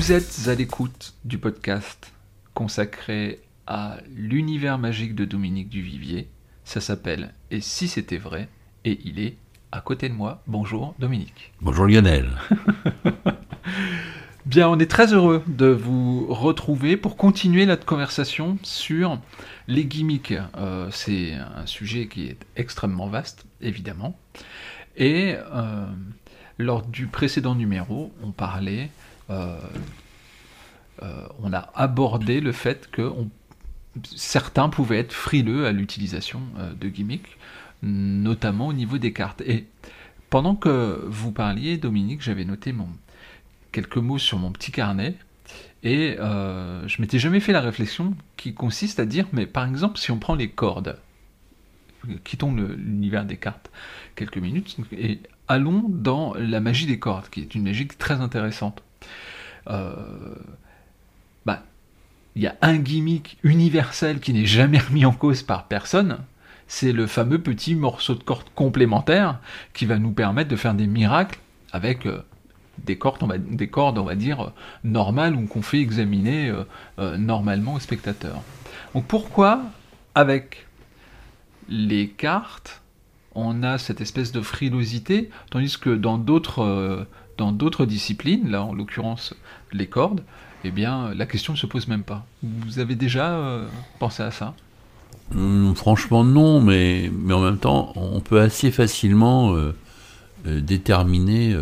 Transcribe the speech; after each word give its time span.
Vous 0.00 0.12
êtes 0.12 0.48
à 0.48 0.54
l'écoute 0.54 1.12
du 1.26 1.36
podcast 1.36 2.14
consacré 2.54 3.38
à 3.66 3.98
l'univers 4.16 4.78
magique 4.78 5.14
de 5.14 5.26
Dominique 5.26 5.68
Duvivier. 5.68 6.26
Ça 6.64 6.80
s'appelle 6.80 7.34
Et 7.50 7.60
si 7.60 7.86
c'était 7.86 8.16
vrai? 8.16 8.48
Et 8.86 8.98
il 9.04 9.20
est 9.20 9.36
à 9.72 9.82
côté 9.82 10.08
de 10.08 10.14
moi. 10.14 10.42
Bonjour 10.46 10.94
Dominique. 10.98 11.52
Bonjour 11.60 11.84
Lionel. 11.84 12.30
Bien, 14.46 14.70
on 14.70 14.78
est 14.78 14.90
très 14.90 15.12
heureux 15.12 15.44
de 15.46 15.66
vous 15.66 16.32
retrouver 16.32 16.96
pour 16.96 17.18
continuer 17.18 17.66
notre 17.66 17.84
conversation 17.84 18.56
sur 18.62 19.18
les 19.68 19.84
gimmicks. 19.84 20.32
Euh, 20.56 20.88
c'est 20.90 21.34
un 21.34 21.66
sujet 21.66 22.06
qui 22.06 22.24
est 22.24 22.38
extrêmement 22.56 23.08
vaste, 23.08 23.44
évidemment. 23.60 24.18
Et 24.96 25.36
euh, 25.36 25.84
lors 26.56 26.86
du 26.86 27.06
précédent 27.06 27.54
numéro, 27.54 28.14
on 28.22 28.30
parlait, 28.30 28.88
on 31.00 31.52
a 31.52 31.70
abordé 31.74 32.40
le 32.40 32.52
fait 32.52 32.90
que 32.90 33.10
certains 34.04 34.68
pouvaient 34.68 34.98
être 34.98 35.12
frileux 35.12 35.66
à 35.66 35.72
l'utilisation 35.72 36.40
de 36.78 36.88
gimmicks, 36.88 37.38
notamment 37.82 38.68
au 38.68 38.72
niveau 38.72 38.98
des 38.98 39.12
cartes. 39.12 39.40
Et 39.42 39.66
pendant 40.28 40.54
que 40.54 41.04
vous 41.06 41.32
parliez, 41.32 41.76
Dominique, 41.76 42.22
j'avais 42.22 42.44
noté 42.44 42.74
quelques 43.72 43.96
mots 43.96 44.18
sur 44.18 44.38
mon 44.38 44.52
petit 44.52 44.72
carnet. 44.72 45.14
Et 45.82 46.16
euh, 46.18 46.86
je 46.86 47.00
m'étais 47.00 47.18
jamais 47.18 47.40
fait 47.40 47.52
la 47.52 47.60
réflexion 47.60 48.14
qui 48.36 48.52
consiste 48.52 49.00
à 49.00 49.06
dire, 49.06 49.26
mais 49.32 49.46
par 49.46 49.66
exemple, 49.66 49.98
si 49.98 50.10
on 50.10 50.18
prend 50.18 50.34
les 50.34 50.50
cordes, 50.50 50.98
quittons 52.24 52.54
l'univers 52.54 53.24
des 53.24 53.36
cartes 53.36 53.70
quelques 54.14 54.36
minutes, 54.36 54.76
et 54.92 55.20
allons 55.48 55.86
dans 55.88 56.34
la 56.34 56.60
magie 56.60 56.86
des 56.86 56.98
cordes, 56.98 57.28
qui 57.30 57.40
est 57.40 57.54
une 57.54 57.64
magie 57.64 57.88
très 57.88 58.20
intéressante. 58.20 58.82
Euh, 59.68 59.94
bah, 61.46 61.62
il 62.34 62.42
y 62.42 62.46
a 62.46 62.56
un 62.62 62.76
gimmick 62.76 63.38
universel 63.42 64.20
qui 64.20 64.32
n'est 64.32 64.46
jamais 64.46 64.78
remis 64.78 65.04
en 65.04 65.12
cause 65.12 65.42
par 65.42 65.64
personne, 65.64 66.18
c'est 66.66 66.92
le 66.92 67.06
fameux 67.06 67.40
petit 67.40 67.74
morceau 67.74 68.14
de 68.14 68.22
corde 68.22 68.48
complémentaire 68.54 69.40
qui 69.74 69.86
va 69.86 69.98
nous 69.98 70.12
permettre 70.12 70.48
de 70.48 70.56
faire 70.56 70.74
des 70.74 70.86
miracles 70.86 71.38
avec 71.72 72.06
euh, 72.06 72.22
des 72.84 72.96
cordes, 72.96 73.22
on 73.98 74.04
va, 74.04 74.14
dire, 74.14 74.52
normales 74.84 75.34
ou 75.34 75.46
qu'on 75.46 75.62
fait 75.62 75.80
examiner 75.80 76.48
euh, 76.48 76.64
euh, 76.98 77.16
normalement 77.16 77.74
aux 77.74 77.80
spectateurs. 77.80 78.42
Donc 78.94 79.06
pourquoi, 79.06 79.62
avec 80.14 80.66
les 81.68 82.08
cartes, 82.08 82.82
on 83.34 83.62
a 83.62 83.78
cette 83.78 84.00
espèce 84.00 84.32
de 84.32 84.40
frilosité, 84.40 85.30
tandis 85.50 85.78
que 85.78 85.90
dans 85.90 86.18
d'autres, 86.18 86.62
euh, 86.62 87.04
dans 87.40 87.52
d'autres 87.52 87.86
disciplines, 87.86 88.50
là 88.50 88.62
en 88.62 88.74
l'occurrence 88.74 89.34
les 89.72 89.86
cordes, 89.86 90.22
eh 90.62 90.70
bien 90.70 91.14
la 91.14 91.24
question 91.24 91.54
ne 91.54 91.58
se 91.58 91.66
pose 91.66 91.88
même 91.88 92.02
pas. 92.02 92.26
Vous 92.42 92.78
avez 92.78 92.94
déjà 92.94 93.60
pensé 93.98 94.22
à 94.22 94.30
ça? 94.30 94.54
Hum, 95.34 95.74
Franchement 95.74 96.22
non, 96.22 96.60
mais, 96.60 97.10
mais 97.12 97.32
en 97.32 97.40
même 97.40 97.58
temps, 97.58 97.92
on 97.96 98.20
peut 98.20 98.40
assez 98.40 98.70
facilement 98.70 99.56
déterminer 100.44 101.56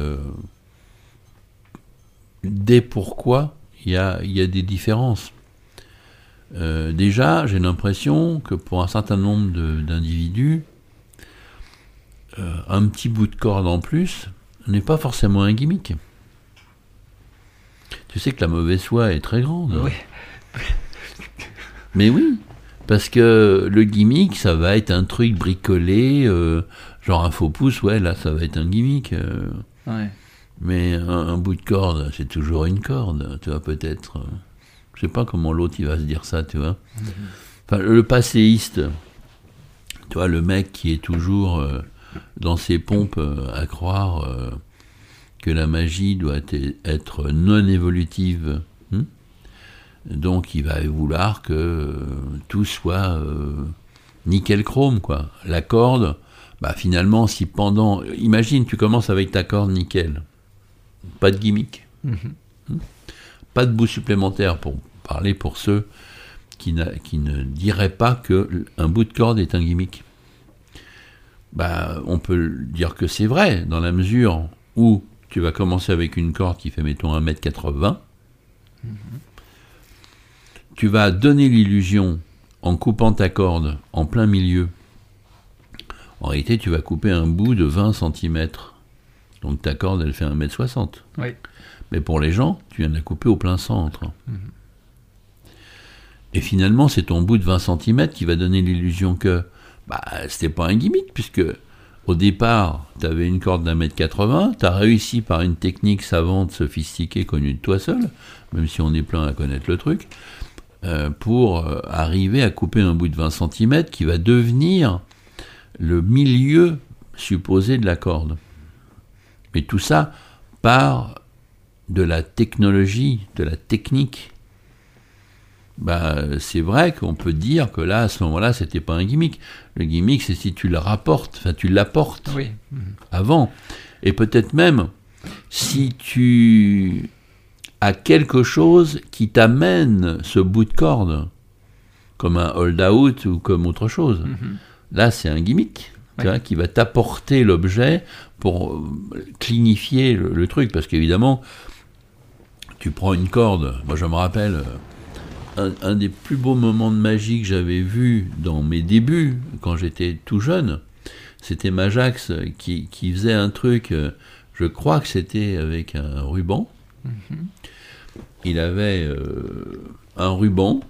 dès 2.43 2.81
pourquoi 2.81 3.55
il 3.85 3.93
y 3.93 3.97
a, 3.97 4.21
y 4.25 4.41
a, 4.41 4.47
des 4.49 4.63
différences. 4.63 5.33
Euh, 6.55 6.93
déjà, 6.93 7.47
j'ai 7.47 7.59
l'impression 7.59 8.41
que 8.41 8.55
pour 8.55 8.83
un 8.83 8.89
certain 8.89 9.17
nombre 9.17 9.51
d'individus, 9.83 10.65
euh, 12.39 12.57
un 12.69 12.87
petit 12.87 13.09
bout 13.09 13.27
de 13.27 13.35
corde 13.35 13.67
en 13.67 13.81
plus 13.81 14.29
n'est 14.69 14.81
pas 14.81 14.97
forcément 14.97 15.43
un 15.43 15.53
gimmick. 15.53 15.95
Tu 18.09 18.19
sais 18.19 18.33
que 18.33 18.41
la 18.41 18.49
mauvaise 18.49 18.83
foi 18.83 19.13
est 19.13 19.21
très 19.21 19.43
grande. 19.43 19.79
Oui. 19.83 19.93
Mais 21.95 22.11
oui, 22.11 22.39
parce 22.87 23.09
que 23.09 23.69
le 23.71 23.85
gimmick, 23.85 24.37
ça 24.37 24.55
va 24.55 24.77
être 24.77 24.91
un 24.91 25.05
truc 25.05 25.35
bricolé, 25.35 26.25
euh, 26.27 26.63
genre 27.03 27.25
un 27.25 27.31
faux 27.31 27.51
pouce, 27.51 27.83
ouais, 27.83 27.99
là, 27.99 28.15
ça 28.15 28.33
va 28.33 28.43
être 28.43 28.57
un 28.57 28.67
gimmick. 28.67 29.15
Ouais. 29.87 30.11
Mais 30.61 30.95
un, 30.95 31.39
bout 31.39 31.55
de 31.55 31.63
corde, 31.63 32.11
c'est 32.17 32.29
toujours 32.29 32.65
une 32.65 32.81
corde, 32.81 33.39
tu 33.41 33.51
vois, 33.51 33.63
peut-être. 33.63 34.21
Je 34.95 35.03
sais 35.03 35.09
pas 35.09 35.25
comment 35.25 35.53
l'autre 35.53 35.77
il 35.79 35.87
va 35.87 35.97
se 35.97 36.03
dire 36.03 36.25
ça, 36.25 36.43
tu 36.43 36.59
vois. 36.59 36.77
Enfin, 37.67 37.81
le 37.81 38.03
passéiste, 38.03 38.81
tu 40.09 40.15
vois, 40.15 40.27
le 40.27 40.43
mec 40.43 40.73
qui 40.73 40.93
est 40.93 41.03
toujours 41.03 41.61
euh, 41.61 41.81
dans 42.39 42.57
ses 42.57 42.79
pompes 42.79 43.19
euh, 43.19 43.49
à 43.55 43.67
croire 43.67 44.25
euh, 44.25 44.51
que 45.43 45.51
la 45.51 45.67
magie 45.67 46.17
doit 46.17 46.41
être 46.85 47.31
non 47.31 47.67
évolutive. 47.67 48.63
Hein. 48.93 49.05
donc 50.07 50.55
il 50.55 50.65
va 50.65 50.81
vouloir 50.81 51.43
que 51.43 51.95
tout 52.49 52.65
soit 52.65 53.21
nickel 54.27 54.65
chrome, 54.65 55.01
quoi. 55.01 55.31
La 55.45 55.63
corde, 55.63 56.17
bah 56.61 56.75
finalement, 56.77 57.27
si 57.27 57.47
pendant. 57.47 58.03
Imagine, 58.19 58.65
tu 58.65 58.77
commences 58.77 59.11
avec 59.11 59.31
ta 59.31 59.45
corde 59.45 59.71
nickel 59.71 60.23
pas 61.21 61.31
de 61.31 61.39
gimmick. 61.39 61.87
Mhm. 62.05 62.17
Hmm? 62.69 62.79
Pas 63.55 63.67
de 63.67 63.73
bout 63.73 63.87
supplémentaire 63.87 64.59
pour 64.59 64.77
parler 65.03 65.35
pour 65.35 65.57
ceux 65.57 65.89
qui, 66.59 66.75
qui 67.05 67.19
ne 67.19 67.43
diraient 67.43 67.89
pas 67.89 68.15
qu'un 68.15 68.89
bout 68.89 69.05
de 69.05 69.13
corde 69.13 69.39
est 69.39 69.55
un 69.55 69.63
gimmick. 69.63 70.05
Bah, 71.53 72.03
on 72.07 72.19
peut 72.19 72.51
dire 72.61 72.95
que 72.95 73.07
c'est 73.07 73.27
vrai, 73.27 73.65
dans 73.65 73.81
la 73.81 73.93
mesure 73.93 74.49
où 74.77 75.05
tu 75.29 75.41
vas 75.41 75.53
commencer 75.53 75.93
avec 75.93 76.17
une 76.17 76.33
corde 76.33 76.59
qui 76.59 76.71
fait, 76.71 76.83
mettons, 76.83 77.19
1m80. 77.19 77.99
Mhm. 78.85 78.97
Tu 80.77 80.89
vas 80.89 81.11
donner 81.11 81.49
l'illusion, 81.49 82.21
en 82.63 82.77
coupant 82.77 83.13
ta 83.13 83.29
corde 83.29 83.79
en 83.93 84.07
plein 84.07 84.27
milieu, 84.27 84.69
en 86.21 86.29
réalité, 86.29 86.59
tu 86.59 86.71
vas 86.71 86.81
couper 86.81 87.11
un 87.11 87.27
bout 87.27 87.55
de 87.55 87.65
20 87.65 87.93
cm 87.93 88.49
donc 89.43 89.63
ta 89.63 89.75
corde, 89.75 90.03
elle 90.03 90.13
fait 90.13 90.25
1m60. 90.25 91.05
Oui. 91.19 91.29
Mais 91.93 92.01
pour 92.01 92.21
les 92.21 92.33
gens, 92.33 92.59
tu 92.71 92.83
viens 92.83 92.91
de 92.91 92.95
la 92.95 93.01
couper 93.01 93.29
au 93.29 93.37
plein 93.37 93.57
centre. 93.57 94.05
Mhm. 94.27 94.39
Et 96.35 96.41
finalement, 96.41 96.89
c'est 96.89 97.05
ton 97.05 97.23
bout 97.23 97.39
de 97.39 97.45
20 97.45 97.59
cm 97.59 98.09
qui 98.09 98.25
va 98.25 98.37
donner 98.37 98.61
l'illusion 98.61 99.15
que 99.15 99.45
bah, 99.89 100.01
c'était 100.29 100.49
pas 100.49 100.67
un 100.67 100.77
gimmick, 100.77 101.13
puisque 101.15 101.43
au 102.07 102.15
départ, 102.15 102.87
tu 103.01 103.07
avais 103.07 103.27
une 103.27 103.41
corde 103.41 103.65
d'un 103.65 103.75
mètre 103.75 103.95
80, 103.95 104.53
tu 104.59 104.67
as 104.67 104.71
réussi 104.71 105.21
par 105.21 105.43
une 105.43 105.57
technique 105.57 106.03
savante, 106.03 106.53
sophistiquée, 106.53 107.25
connue 107.25 107.55
de 107.55 107.59
toi 107.59 107.79
seul, 107.79 108.11
même 108.53 108.67
si 108.67 108.81
on 108.81 108.95
est 108.95 109.03
plein 109.03 109.27
à 109.27 109.33
connaître 109.33 109.69
le 109.69 109.77
truc, 109.77 110.09
euh, 110.85 111.11
pour 111.11 111.67
euh, 111.67 111.81
arriver 111.89 112.43
à 112.43 112.51
couper 112.51 112.81
un 112.81 112.95
bout 112.95 113.09
de 113.09 113.17
20 113.17 113.31
cm 113.31 113.85
qui 113.85 114.05
va 114.05 114.17
devenir 114.17 115.01
le 115.79 116.01
milieu 116.01 116.79
supposé 117.15 117.79
de 117.79 117.87
la 117.87 117.97
corde. 117.97 118.37
Mais 119.55 119.63
tout 119.63 119.79
ça 119.79 120.13
part 120.63 121.23
de 121.89 122.03
la 122.03 122.23
technologie, 122.23 123.27
de 123.37 123.45
la 123.45 123.57
technique. 123.57 124.33
Bah, 125.79 126.25
c'est 126.41 126.61
vrai 126.61 126.93
qu'on 126.93 127.15
peut 127.15 127.33
dire 127.33 127.71
que 127.71 127.81
là, 127.81 128.03
à 128.03 128.09
ce 128.09 128.25
moment-là, 128.25 128.53
c'était 128.53 128.81
pas 128.81 128.95
un 128.95 129.05
gimmick. 129.05 129.41
Le 129.77 129.85
gimmick, 129.85 130.23
c'est 130.23 130.35
si 130.35 130.53
tu 130.53 130.69
le 130.69 130.79
rapportes, 130.79 131.37
enfin, 131.39 131.55
tu 131.55 131.69
l'apportes 131.69 132.31
oui. 132.35 132.49
avant. 133.13 133.53
Et 134.03 134.13
peut-être 134.13 134.55
même 134.55 134.89
si 135.51 135.91
tu 135.97 137.11
as 137.81 137.93
quelque 137.93 138.43
chose 138.43 139.01
qui 139.13 139.29
t'amène 139.29 140.19
ce 140.23 140.41
bout 140.41 140.65
de 140.65 140.73
corde, 140.73 141.29
comme 142.17 142.37
un 142.37 142.53
hold-out 142.55 143.25
ou 143.27 143.39
comme 143.39 143.67
autre 143.67 143.87
chose. 143.87 144.21
Mhm. 144.21 144.57
Là, 144.93 145.11
c'est 145.11 145.29
un 145.29 145.41
gimmick 145.41 145.93
qui 146.43 146.57
va 146.57 146.67
t'apporter 146.67 147.45
l'objet 147.45 148.05
pour 148.41 148.75
euh, 148.75 149.25
clignifier 149.39 150.15
le, 150.15 150.47
truc, 150.49 150.73
parce 150.73 150.89
qu'évidemment, 150.89 151.43
tu 152.81 152.91
prends 152.91 153.15
une 153.15 153.29
corde, 153.29 153.77
moi 153.87 153.95
je 153.95 154.05
me 154.05 154.15
rappelle, 154.15 154.65
euh, 155.59 155.71
un, 155.83 155.95
des 155.95 156.09
plus 156.09 156.37
beaux 156.37 156.55
moments 156.55 156.91
de 156.91 156.97
magie 156.97 157.41
que 157.43 157.47
j'avais 157.47 157.81
vu 157.81 158.31
dans 158.39 158.63
mes 158.63 158.83
débuts, 158.83 159.39
quand 159.61 159.77
j'étais 159.77 160.19
tout 160.25 160.41
jeune, 160.41 160.81
c'était 161.43 161.71
Majax 161.71 162.33
qui, 162.59 162.89
qui, 162.91 163.13
faisait 163.13 163.33
un 163.33 163.51
truc, 163.51 163.93
euh, 163.93 164.11
je 164.55 164.65
crois 164.65 165.01
que 165.01 165.09
c'était 165.09 165.57
avec 165.57 165.95
un 165.95 166.23
ruban. 166.23 166.69
Mm-hmm. 167.07 168.17
Il 168.45 168.59
avait 168.59 169.09
un 170.17 170.31
ruban, 170.31 170.81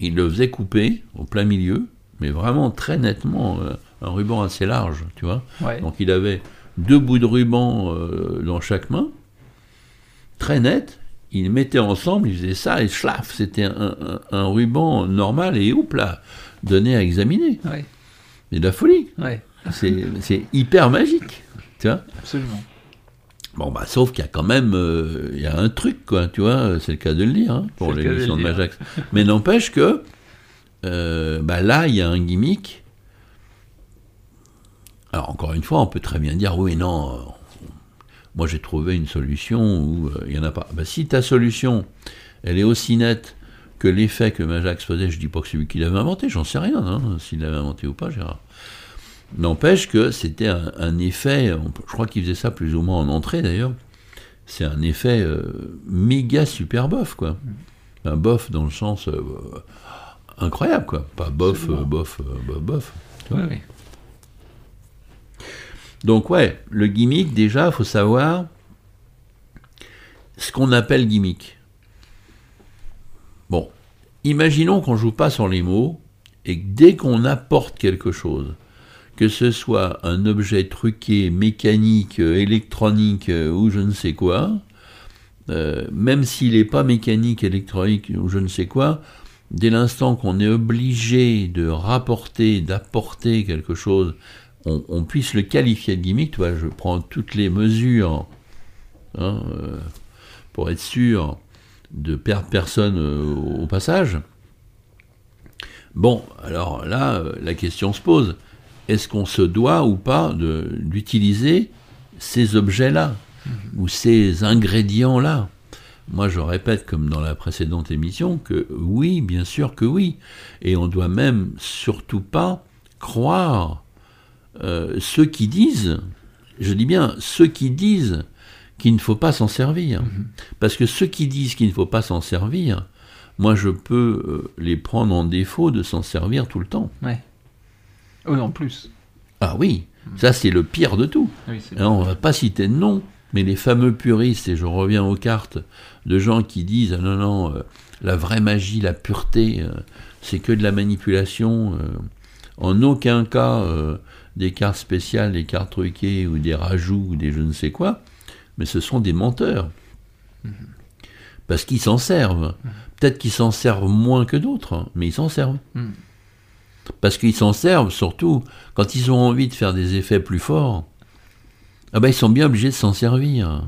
il 0.00 0.14
le 0.14 0.28
faisait 0.28 0.50
couper 0.50 1.02
au 1.14 1.24
plein 1.24 1.44
milieu, 1.44 1.86
mais 2.20 2.30
vraiment 2.30 2.70
très 2.70 2.98
nettement, 2.98 3.60
euh, 3.60 3.74
un 4.02 4.10
ruban 4.10 4.42
assez 4.42 4.66
large, 4.66 5.04
tu 5.16 5.24
vois. 5.24 5.42
Donc 5.80 5.96
il 5.98 6.10
avait 6.10 6.40
deux 6.78 6.98
bouts 6.98 7.18
de 7.18 7.26
ruban 7.26 7.94
euh, 7.94 8.42
dans 8.44 8.60
chaque 8.60 8.90
main, 8.90 9.08
très 10.38 10.60
net. 10.60 10.99
Il 11.32 11.50
mettait 11.50 11.78
ensemble, 11.78 12.28
il 12.28 12.36
faisait 12.36 12.54
ça 12.54 12.82
et 12.82 12.88
schlaf, 12.88 13.32
c'était 13.32 13.64
un, 13.64 14.46
ruban 14.46 15.06
normal 15.06 15.56
et 15.56 15.72
hop 15.72 15.94
là, 15.94 16.22
donné 16.64 16.96
à 16.96 17.02
examiner. 17.02 17.60
Ouais. 17.64 17.84
C'est 18.50 18.58
de 18.58 18.64
la 18.64 18.72
folie. 18.72 19.08
C'est 19.70 20.42
hyper 20.52 20.90
magique, 20.90 21.44
tu 21.78 21.86
vois. 21.86 22.02
Absolument. 22.18 22.62
Bon, 23.54 23.70
bah, 23.70 23.84
sauf 23.86 24.12
qu'il 24.12 24.24
y 24.24 24.26
a 24.26 24.30
quand 24.30 24.44
même 24.44 24.74
euh, 24.74 25.30
il 25.34 25.40
y 25.40 25.46
a 25.46 25.58
un 25.58 25.68
truc, 25.68 26.06
quoi, 26.06 26.28
tu 26.28 26.40
vois, 26.40 26.78
c'est 26.80 26.92
le 26.92 26.98
cas 26.98 27.14
de 27.14 27.24
le 27.24 27.32
dire, 27.32 27.52
hein, 27.52 27.66
pour 27.76 27.92
de 27.92 28.00
l'émission 28.00 28.36
de 28.36 28.42
dire. 28.42 28.52
Majax. 28.52 28.78
Mais 29.12 29.24
n'empêche 29.24 29.72
que, 29.72 30.02
euh, 30.86 31.40
bah, 31.42 31.60
là, 31.60 31.88
il 31.88 31.94
y 31.96 32.00
a 32.00 32.08
un 32.08 32.20
gimmick. 32.20 32.84
Alors, 35.12 35.30
encore 35.30 35.52
une 35.52 35.64
fois, 35.64 35.80
on 35.80 35.86
peut 35.86 36.00
très 36.00 36.20
bien 36.20 36.34
dire, 36.34 36.56
oui, 36.58 36.76
non, 36.76 37.12
euh, 37.12 37.16
moi 38.34 38.46
j'ai 38.46 38.58
trouvé 38.58 38.96
une 38.96 39.06
solution 39.06 39.82
où 39.82 40.08
euh, 40.08 40.24
il 40.26 40.32
n'y 40.32 40.38
en 40.38 40.42
a 40.42 40.50
pas. 40.50 40.68
Bah, 40.72 40.84
si 40.84 41.06
ta 41.06 41.22
solution, 41.22 41.84
elle 42.42 42.58
est 42.58 42.64
aussi 42.64 42.96
nette 42.96 43.36
que 43.78 43.88
l'effet 43.88 44.30
que 44.30 44.42
Majax 44.42 44.84
faisait, 44.84 45.10
je 45.10 45.18
dis 45.18 45.28
pas 45.28 45.40
que 45.40 45.48
c'est 45.48 45.56
lui 45.56 45.66
qui 45.66 45.78
l'avait 45.78 45.98
inventé, 45.98 46.28
j'en 46.28 46.44
sais 46.44 46.58
rien, 46.58 46.78
hein, 46.78 47.16
s'il 47.18 47.40
l'avait 47.40 47.56
inventé 47.56 47.86
ou 47.86 47.94
pas, 47.94 48.10
Gérard. 48.10 48.40
N'empêche 49.38 49.88
que 49.88 50.10
c'était 50.10 50.48
un, 50.48 50.72
un 50.76 50.98
effet, 50.98 51.54
je 51.86 51.92
crois 51.92 52.06
qu'il 52.06 52.22
faisait 52.22 52.34
ça 52.34 52.50
plus 52.50 52.74
ou 52.74 52.82
moins 52.82 52.98
en 52.98 53.08
entrée 53.08 53.42
d'ailleurs, 53.42 53.72
c'est 54.50 54.64
un 54.64 54.82
effet 54.82 55.20
euh, 55.20 55.78
méga 55.86 56.44
super 56.44 56.88
bof, 56.88 57.14
quoi. 57.14 57.36
Un 58.04 58.16
bof 58.16 58.50
dans 58.50 58.64
le 58.64 58.70
sens 58.70 59.06
euh, 59.06 59.22
incroyable, 60.38 60.86
quoi. 60.86 61.06
Pas 61.14 61.30
bof, 61.30 61.68
euh, 61.70 61.84
bof, 61.84 62.20
bof, 62.46 62.60
bof. 62.60 62.92
Oui, 63.30 63.42
oui. 63.48 63.58
Donc 66.04 66.30
ouais, 66.30 66.58
le 66.70 66.86
gimmick, 66.86 67.34
déjà, 67.34 67.70
faut 67.70 67.84
savoir 67.84 68.46
ce 70.36 70.52
qu'on 70.52 70.72
appelle 70.72 71.06
gimmick. 71.06 71.58
Bon, 73.50 73.68
imaginons 74.24 74.80
qu'on 74.80 74.96
joue 74.96 75.12
pas 75.12 75.28
sur 75.28 75.48
les 75.48 75.62
mots 75.62 76.00
et 76.44 76.58
que 76.58 76.66
dès 76.66 76.96
qu'on 76.96 77.24
apporte 77.24 77.78
quelque 77.78 78.12
chose, 78.12 78.54
que 79.16 79.28
ce 79.28 79.50
soit 79.50 79.98
un 80.06 80.24
objet 80.24 80.68
truqué, 80.68 81.28
mécanique, 81.28 82.18
électronique 82.18 83.28
euh, 83.28 83.50
ou 83.50 83.68
je 83.68 83.80
ne 83.80 83.90
sais 83.90 84.14
quoi, 84.14 84.52
euh, 85.50 85.86
même 85.92 86.24
s'il 86.24 86.52
n'est 86.52 86.64
pas 86.64 86.84
mécanique, 86.84 87.44
électronique 87.44 88.10
ou 88.16 88.28
je 88.28 88.38
ne 88.38 88.48
sais 88.48 88.66
quoi, 88.66 89.02
dès 89.50 89.68
l'instant 89.68 90.16
qu'on 90.16 90.40
est 90.40 90.48
obligé 90.48 91.48
de 91.48 91.66
rapporter, 91.68 92.62
d'apporter 92.62 93.44
quelque 93.44 93.74
chose, 93.74 94.14
on, 94.64 95.04
puisse 95.04 95.34
le 95.34 95.42
qualifier 95.42 95.96
de 95.96 96.02
gimmick. 96.02 96.32
Tu 96.32 96.36
vois, 96.38 96.54
je 96.54 96.66
prends 96.66 97.00
toutes 97.00 97.34
les 97.34 97.48
mesures 97.48 98.26
hein, 99.16 99.42
euh, 99.52 99.78
pour 100.52 100.70
être 100.70 100.80
sûr 100.80 101.38
de 101.90 102.14
perdre 102.14 102.48
personne 102.48 102.98
euh, 102.98 103.34
au 103.62 103.66
passage. 103.66 104.18
Bon, 105.94 106.24
alors 106.42 106.84
là, 106.84 107.14
euh, 107.14 107.32
la 107.42 107.54
question 107.54 107.92
se 107.92 108.00
pose. 108.00 108.36
Est-ce 108.88 109.08
qu'on 109.08 109.26
se 109.26 109.42
doit 109.42 109.84
ou 109.84 109.96
pas 109.96 110.34
d'utiliser 110.34 111.70
ces 112.18 112.56
objets-là 112.56 113.14
ou 113.76 113.88
ces 113.88 114.44
ingrédients-là? 114.44 115.48
Moi, 116.12 116.28
je 116.28 116.40
répète, 116.40 116.86
comme 116.86 117.08
dans 117.08 117.20
la 117.20 117.36
précédente 117.36 117.92
émission, 117.92 118.36
que 118.36 118.66
oui, 118.70 119.20
bien 119.20 119.44
sûr 119.44 119.76
que 119.76 119.84
oui. 119.84 120.16
Et 120.60 120.76
on 120.76 120.88
doit 120.88 121.08
même 121.08 121.52
surtout 121.56 122.20
pas 122.20 122.64
croire 122.98 123.84
euh, 124.62 124.96
ceux 125.00 125.24
qui 125.24 125.48
disent, 125.48 126.00
je 126.58 126.72
dis 126.72 126.86
bien 126.86 127.14
ceux 127.18 127.46
qui 127.46 127.70
disent 127.70 128.24
qu'il 128.78 128.94
ne 128.94 128.98
faut 128.98 129.16
pas 129.16 129.32
s'en 129.32 129.48
servir. 129.48 130.02
Parce 130.58 130.76
que 130.76 130.86
ceux 130.86 131.06
qui 131.06 131.26
disent 131.28 131.54
qu'il 131.54 131.68
ne 131.68 131.72
faut 131.72 131.86
pas 131.86 132.02
s'en 132.02 132.20
servir, 132.20 132.86
moi 133.38 133.54
je 133.54 133.68
peux 133.68 134.22
euh, 134.26 134.50
les 134.58 134.76
prendre 134.76 135.14
en 135.14 135.24
défaut 135.24 135.70
de 135.70 135.82
s'en 135.82 136.02
servir 136.02 136.48
tout 136.48 136.58
le 136.58 136.66
temps. 136.66 136.90
Ouais. 137.02 137.20
Oui, 138.26 138.38
en 138.38 138.50
plus. 138.50 138.90
Ah 139.40 139.56
oui, 139.58 139.84
ça 140.16 140.32
c'est 140.32 140.50
le 140.50 140.62
pire 140.62 140.96
de 140.96 141.06
tout. 141.06 141.30
Oui, 141.48 141.60
c'est 141.60 141.78
Alors, 141.78 141.92
on 141.92 142.02
va 142.02 142.14
pas 142.14 142.32
citer 142.32 142.68
de 142.68 142.74
nom, 142.74 143.02
mais 143.32 143.42
les 143.42 143.56
fameux 143.56 143.94
puristes, 143.94 144.48
et 144.48 144.56
je 144.56 144.66
reviens 144.66 145.04
aux 145.04 145.16
cartes, 145.16 145.58
de 146.06 146.18
gens 146.18 146.42
qui 146.42 146.64
disent 146.64 146.94
ah 146.98 147.02
non, 147.02 147.16
non, 147.16 147.54
euh, 147.54 147.62
la 148.02 148.16
vraie 148.16 148.40
magie, 148.40 148.80
la 148.80 148.92
pureté, 148.92 149.62
euh, 149.62 149.72
c'est 150.20 150.38
que 150.38 150.52
de 150.52 150.62
la 150.62 150.72
manipulation. 150.72 151.74
euh, 151.74 151.88
en 152.62 152.82
aucun 152.82 153.24
cas 153.24 153.64
des 154.36 154.52
cartes 154.52 154.76
spéciales, 154.76 155.32
des 155.32 155.44
cartes 155.44 155.70
truquées, 155.70 156.26
ou 156.26 156.38
des 156.38 156.54
rajouts, 156.54 157.06
ou 157.10 157.16
des 157.16 157.32
je 157.32 157.40
ne 157.40 157.52
sais 157.52 157.70
quoi, 157.70 158.02
mais 158.58 158.66
ce 158.66 158.80
sont 158.80 159.00
des 159.00 159.12
menteurs. 159.12 159.70
Parce 161.46 161.64
qu'ils 161.64 161.80
s'en 161.80 161.98
servent. 161.98 162.54
Peut-être 162.98 163.18
qu'ils 163.18 163.32
s'en 163.32 163.50
servent 163.50 163.88
moins 163.88 164.24
que 164.24 164.36
d'autres, 164.36 164.88
mais 164.94 165.08
ils 165.08 165.12
s'en 165.12 165.28
servent. 165.28 165.58
Mhm. 165.74 165.92
Parce 167.00 167.18
qu'ils 167.18 167.34
s'en 167.34 167.52
servent 167.52 167.90
surtout 167.90 168.44
quand 168.74 168.94
ils 168.94 169.10
ont 169.10 169.18
envie 169.18 169.48
de 169.48 169.54
faire 169.54 169.74
des 169.74 169.96
effets 169.96 170.20
plus 170.20 170.38
forts. 170.38 170.84
Ah 171.92 172.00
ben 172.00 172.08
ils 172.08 172.14
sont 172.14 172.28
bien 172.28 172.46
obligés 172.46 172.68
de 172.68 172.74
s'en 172.74 172.92
servir. 172.92 173.64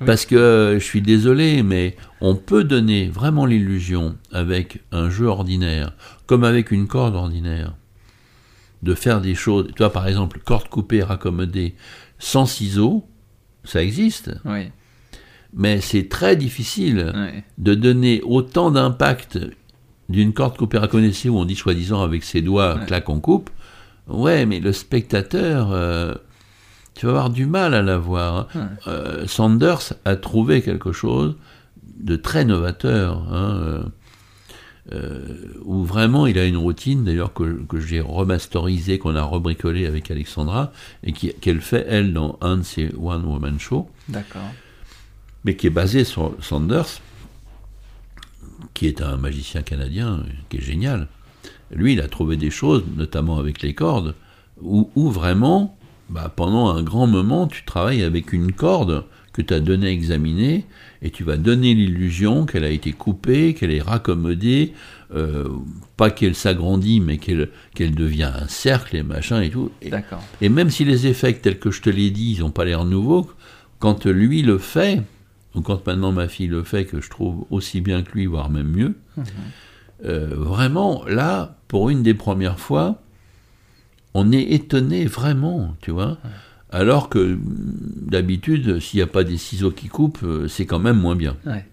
Oui. 0.00 0.06
Parce 0.06 0.26
que 0.26 0.36
euh, 0.36 0.78
je 0.78 0.84
suis 0.84 1.00
désolé, 1.00 1.62
mais 1.62 1.96
on 2.20 2.34
peut 2.34 2.64
donner 2.64 3.08
vraiment 3.08 3.46
l'illusion 3.46 4.16
avec 4.30 4.82
un 4.92 5.08
jeu 5.08 5.26
ordinaire, 5.26 5.92
comme 6.26 6.44
avec 6.44 6.70
une 6.70 6.86
corde 6.86 7.14
ordinaire, 7.14 7.74
de 8.82 8.94
faire 8.94 9.20
des 9.20 9.34
choses. 9.34 9.66
Tu 9.68 9.78
vois, 9.78 9.92
par 9.92 10.06
exemple, 10.06 10.38
corde 10.44 10.68
coupée, 10.68 11.02
raccommodée, 11.02 11.74
sans 12.18 12.46
ciseaux, 12.46 13.06
ça 13.64 13.82
existe, 13.82 14.32
Oui, 14.44 14.70
mais 15.52 15.80
c'est 15.80 16.08
très 16.08 16.36
difficile 16.36 17.12
oui. 17.14 17.42
de 17.58 17.74
donner 17.74 18.20
autant 18.24 18.70
d'impact 18.70 19.38
d'une 20.08 20.32
corde 20.32 20.56
coupée 20.56 20.78
raccommodée 20.78 21.28
où 21.28 21.36
on 21.36 21.44
dit 21.44 21.56
soi-disant 21.56 22.02
avec 22.02 22.22
ses 22.22 22.42
doigts, 22.42 22.76
Ouais. 22.76 22.86
clac, 22.86 23.08
on 23.08 23.18
coupe. 23.20 23.50
Ouais, 24.06 24.46
mais 24.46 24.60
le 24.60 24.72
spectateur, 24.72 25.70
euh, 25.72 26.14
tu 26.94 27.06
vas 27.06 27.12
avoir 27.12 27.30
du 27.30 27.44
mal 27.46 27.74
à 27.74 27.82
la 27.82 27.98
voir. 27.98 28.48
hein. 28.54 28.68
Euh, 28.86 29.26
Sanders 29.26 29.94
a 30.04 30.14
trouvé 30.16 30.62
quelque 30.62 30.92
chose 30.92 31.34
de 31.98 32.14
très 32.14 32.44
novateur, 32.44 33.26
hein, 33.32 33.90
euh, 34.92 35.36
où 35.64 35.82
vraiment 35.84 36.26
il 36.26 36.38
a 36.38 36.44
une 36.44 36.56
routine, 36.56 37.04
d'ailleurs 37.04 37.32
que, 37.32 37.60
que 37.68 37.80
j'ai 37.80 38.00
remasterisé, 38.00 38.98
qu'on 38.98 39.16
a 39.16 39.22
rebricolé 39.22 39.86
avec 39.86 40.10
Alexandra, 40.10 40.72
et 41.02 41.12
qui- 41.12 41.32
qu'elle 41.34 41.60
fait, 41.60 41.84
elle, 41.88 42.12
dans 42.12 42.38
un 42.40 42.58
de 42.58 42.62
ses 42.62 42.90
One 43.00 43.24
Woman 43.24 43.58
Show 43.58 43.88
D'accord. 44.08 44.50
mais 45.44 45.56
qui 45.56 45.66
est 45.66 45.70
basé 45.70 46.04
sur 46.04 46.34
Sanders, 46.40 47.00
qui 48.74 48.86
est 48.86 49.02
un 49.02 49.16
magicien 49.16 49.62
canadien, 49.62 50.22
qui 50.48 50.58
est 50.58 50.62
génial. 50.62 51.08
Lui, 51.72 51.94
il 51.94 52.00
a 52.00 52.08
trouvé 52.08 52.36
des 52.36 52.50
choses, 52.50 52.84
notamment 52.96 53.38
avec 53.38 53.62
les 53.62 53.74
cordes, 53.74 54.14
où, 54.60 54.90
où 54.94 55.10
vraiment, 55.10 55.76
bah, 56.10 56.32
pendant 56.34 56.68
un 56.68 56.82
grand 56.82 57.06
moment, 57.06 57.46
tu 57.48 57.64
travailles 57.64 58.02
avec 58.02 58.32
une 58.32 58.52
corde 58.52 59.04
que 59.36 59.42
tu 59.42 59.52
as 59.52 59.60
donnée 59.60 59.88
à 59.88 59.90
examiner, 59.90 60.64
et 61.02 61.10
tu 61.10 61.22
vas 61.22 61.36
donner 61.36 61.74
l'illusion 61.74 62.46
qu'elle 62.46 62.64
a 62.64 62.70
été 62.70 62.92
coupée, 62.92 63.52
qu'elle 63.52 63.70
est 63.70 63.82
raccommodée, 63.82 64.72
euh, 65.14 65.48
pas 65.98 66.10
qu'elle 66.10 66.34
s'agrandit, 66.34 67.00
mais 67.00 67.18
qu'elle 67.18 67.50
qu'elle 67.74 67.94
devient 67.94 68.30
un 68.34 68.48
cercle 68.48 68.96
et 68.96 69.02
machin 69.02 69.42
et 69.42 69.50
tout. 69.50 69.70
Et, 69.82 69.90
et 70.40 70.48
même 70.48 70.70
si 70.70 70.84
les 70.84 71.06
effets 71.06 71.34
tels 71.34 71.58
que 71.58 71.70
je 71.70 71.82
te 71.82 71.90
l'ai 71.90 72.10
dit, 72.10 72.36
ils 72.36 72.40
n'ont 72.40 72.50
pas 72.50 72.64
l'air 72.64 72.84
nouveaux, 72.84 73.30
quand 73.78 74.06
lui 74.06 74.40
le 74.40 74.56
fait, 74.56 75.02
ou 75.54 75.60
quand 75.60 75.86
maintenant 75.86 76.12
ma 76.12 76.28
fille 76.28 76.46
le 76.46 76.62
fait, 76.62 76.86
que 76.86 77.02
je 77.02 77.10
trouve 77.10 77.44
aussi 77.50 77.82
bien 77.82 78.02
que 78.02 78.12
lui, 78.12 78.24
voire 78.24 78.48
même 78.48 78.68
mieux, 78.68 78.94
euh, 80.04 80.28
vraiment, 80.30 81.04
là, 81.06 81.58
pour 81.68 81.90
une 81.90 82.02
des 82.02 82.14
premières 82.14 82.58
fois, 82.58 83.02
on 84.14 84.32
est 84.32 84.52
étonné 84.52 85.04
vraiment, 85.04 85.76
tu 85.82 85.90
vois. 85.90 86.16
Alors 86.76 87.08
que 87.08 87.18
mm, 87.18 87.40
d'habitude, 88.08 88.80
s'il 88.80 88.98
n'y 88.98 89.02
a 89.02 89.06
pas 89.06 89.24
des 89.24 89.38
ciseaux 89.38 89.70
qui 89.70 89.88
coupent, 89.88 90.22
euh, 90.22 90.46
c'est 90.48 90.66
quand 90.66 90.78
même 90.78 90.98
moins 90.98 91.16
bien. 91.16 91.36
Ouais. 91.46 91.64